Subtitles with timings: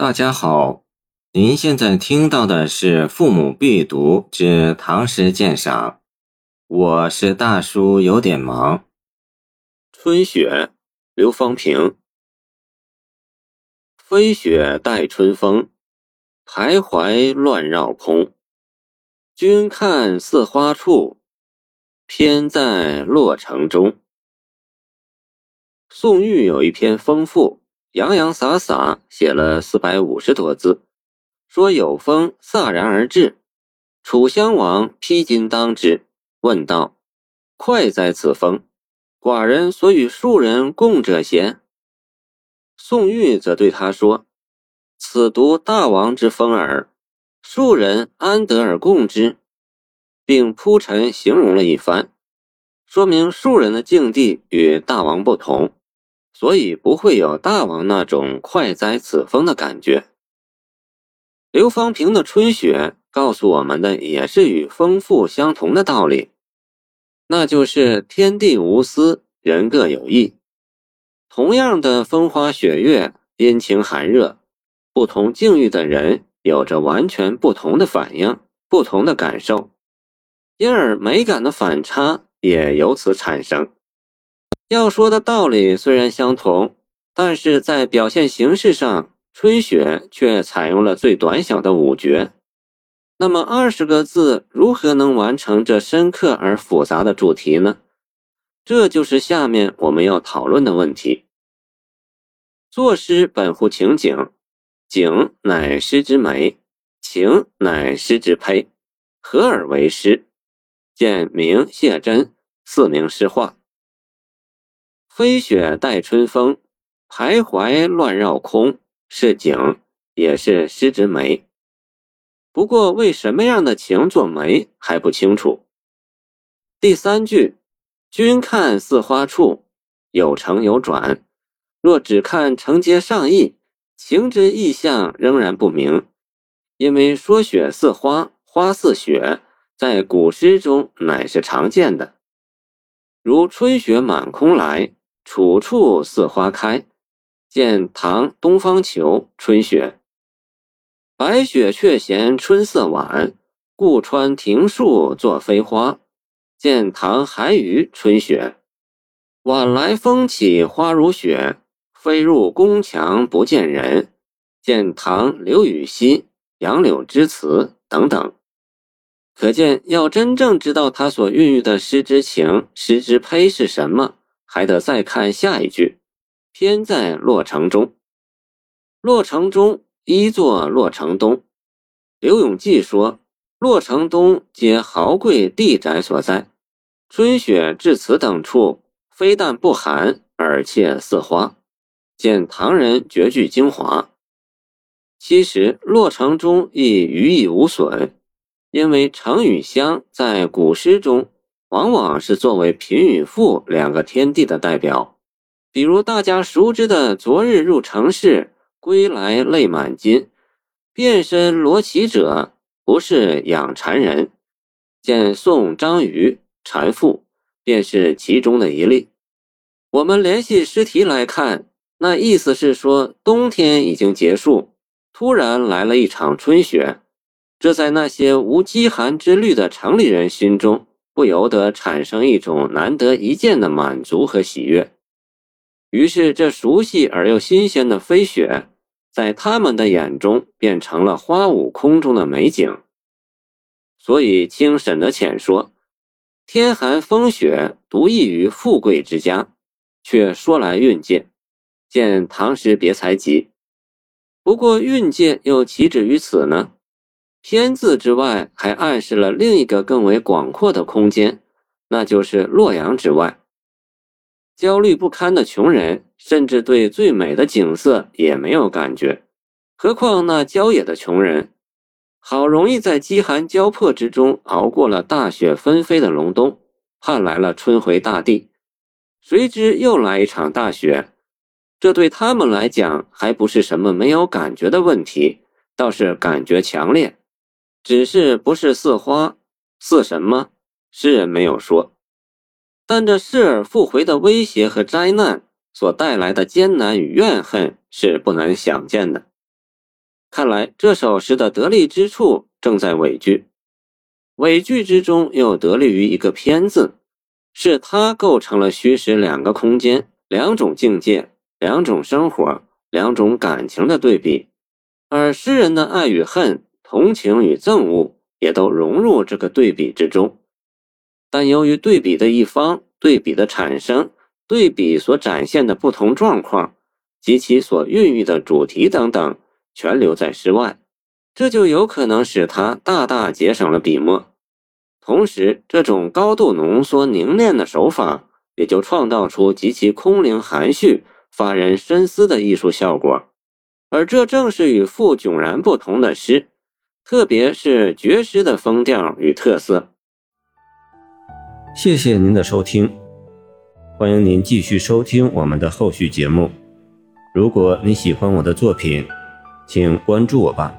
[0.00, 0.84] 大家好，
[1.32, 5.90] 您现在听到的是《父母必读之唐诗鉴赏》，
[6.68, 8.84] 我是大叔，有点忙。
[9.90, 10.70] 春雪，
[11.16, 11.96] 刘方平。
[13.96, 15.68] 飞雪待春风，
[16.46, 18.32] 徘徊乱绕空。
[19.34, 21.20] 君看似花处，
[22.06, 23.98] 偏在洛城中。
[25.88, 27.60] 宋玉有一篇丰富。
[27.92, 30.82] 洋洋洒洒写了四百五十多字，
[31.48, 33.38] 说有风飒然而至，
[34.02, 36.02] 楚襄王披荆当之，
[36.40, 36.96] 问道
[37.56, 38.62] ：“快哉此风！
[39.18, 41.60] 寡人所与庶人共者邪？”
[42.76, 44.26] 宋玉则对他说
[44.98, 46.90] ：“此独大王之风耳，
[47.42, 49.38] 庶人安得而共之？”
[50.26, 52.12] 并铺陈形容了一番，
[52.84, 55.72] 说明庶人的境地与大王不同。
[56.32, 60.04] 所以不会有大王那种快哉此风的感觉。
[61.50, 66.30] 刘方平的《春雪》告诉我们的也是与风复相同的道理，
[67.26, 70.34] 那就是天地无私，人各有异。
[71.28, 74.38] 同样的风花雪月、阴晴寒热，
[74.92, 79.70] 不同境遇的人有着完全不同的反应、不同的感受，
[80.58, 83.72] 因而美感的反差也由此产生。
[84.68, 86.76] 要说的道理虽然相同，
[87.14, 92.32] 但是在表现形式上，春雪却采用了最短小的五绝。
[93.16, 97.78] 那么二十个字如何能完成这深刻而复杂的主题呢？
[98.62, 101.24] 这就是下面我们要讨论的问题。
[102.70, 104.30] 作诗本乎情景，
[104.86, 106.58] 景乃诗之美，
[107.00, 108.68] 情乃诗之胚，
[109.22, 110.26] 合而为诗。
[110.94, 112.34] 见明谢真
[112.66, 113.56] 四名诗话。
[115.18, 116.58] 飞雪待春风，
[117.08, 119.80] 徘徊乱绕空，是景，
[120.14, 121.44] 也是诗之美。
[122.52, 125.66] 不过，为什么样的情作美还不清楚。
[126.78, 127.56] 第三句，
[128.08, 129.64] 君看似花处，
[130.12, 131.24] 有成有转。
[131.80, 133.56] 若只看承接上意，
[133.96, 136.06] 情之意象仍然不明。
[136.76, 139.40] 因为说雪似花，花似雪，
[139.76, 142.14] 在古诗中乃是常见的，
[143.24, 144.92] 如春雪满空来。
[145.30, 146.86] 处处似花开，
[147.50, 149.02] 见唐东方虬
[149.36, 149.98] 《春雪》。
[151.18, 153.34] 白雪却嫌春色晚，
[153.76, 156.00] 故穿庭树作飞花。
[156.56, 158.56] 见唐韩愈《春雪》。
[159.42, 161.58] 晚来风起花如雪，
[161.92, 164.10] 飞入宫墙不见人。
[164.62, 166.20] 见唐刘禹锡
[166.60, 168.32] 《杨柳枝词》等等。
[169.34, 174.14] 可见，要真正知道他所孕育的诗之情、诗之胚是什么。
[174.50, 175.98] 还得再看下一句，
[176.52, 177.92] 偏在洛城中。
[179.02, 181.44] 洛城中一座洛城东。
[182.18, 183.20] 刘永济说
[183.60, 186.48] ：“洛城东皆豪贵地宅所在。
[187.10, 188.82] 春雪至此等处，
[189.14, 191.56] 非但不寒，而且似花。
[192.16, 194.10] 见唐人绝句精华。
[195.18, 198.14] 其实洛城中亦余意无损，
[198.70, 201.28] 因为城与乡在古诗中。”
[201.70, 205.16] 往往是作为贫与富两个天地的代表，
[205.70, 210.28] 比如大家熟知的“昨日入城市，归来泪满襟”，
[210.94, 214.30] 变身罗绮者不是养蚕人，
[215.02, 217.24] 见宋张瑜《蚕妇》
[217.62, 219.08] 便是其中的一例。
[219.90, 221.66] 我们联系诗题来看，
[221.98, 224.70] 那意思是说冬天已经结束，
[225.12, 227.00] 突然来了一场春雪，
[227.58, 230.86] 这在那些无饥寒之虑的城里人心中。
[231.18, 234.92] 不由得产生一种难得一见的满足和喜悦，
[235.90, 238.68] 于是这熟悉而又新鲜的飞雪，
[239.10, 242.80] 在他们的眼中变成了花舞空中的美景。
[243.98, 245.72] 所以，清沈德潜说
[246.46, 249.48] ：“天寒风雪，独异于富贵之家。”
[250.04, 251.26] 却说来蕴藉，
[251.88, 253.42] 见《唐诗别才集》。
[254.44, 256.74] 不过，蕴藉又岂止于此呢？
[257.50, 261.40] 天字之外，还暗示了另一个更为广阔的空间，
[261.88, 263.38] 那就是洛阳之外。
[264.54, 269.22] 焦虑不堪的穷人，甚至对最美的景色也没有感觉，
[269.78, 271.48] 何况那郊野的穷人，
[272.18, 276.60] 好容易在饥寒交迫之中熬过了大雪纷飞的隆冬，
[277.00, 278.50] 盼来了春回大地，
[279.22, 281.08] 谁知又来一场大雪，
[281.80, 285.38] 这对他们来讲还不是什么没有感觉的问题，
[285.74, 287.14] 倒是感觉强烈。
[287.88, 289.38] 只是不是似花，
[289.80, 290.50] 似什么？
[290.90, 291.96] 诗人没有说。
[292.86, 295.42] 但这失而复回的威胁和灾难
[295.72, 299.24] 所带来的艰难与怨恨是不难想见的。
[300.30, 303.46] 看来这首诗的得力之处正在尾句，
[304.36, 306.92] 尾句之中又得力于一个“偏”字，
[307.54, 312.60] 是它构成了虚实两个空间、两种境界、两种生活、
[312.90, 314.48] 两种感情的对比，
[315.08, 320.38] 而诗人的爱与恨、同情与憎恶也都融入这个对比之中。
[321.30, 324.10] 但由于对比的一方、对比的产生、
[324.46, 326.74] 对比所展现的不同状况
[327.20, 329.36] 及其所孕育的主题等等。
[329.74, 330.80] 全留在诗外，
[331.36, 334.34] 这就有可能使他大大节省了笔墨。
[335.00, 338.24] 同时，这种高度浓缩凝练的手法，
[338.56, 343.26] 也就创造出极其空灵含蓄、发人深思的艺术效果。
[343.88, 346.48] 而这正是与傅迥然不同的诗，
[347.08, 349.88] 特别是爵士的风调与特色。
[351.74, 352.92] 谢谢您的收听，
[353.96, 356.50] 欢迎您继续收听我们的后续节目。
[357.34, 359.08] 如果你喜欢我的作品，
[359.66, 360.74] 请关注我吧。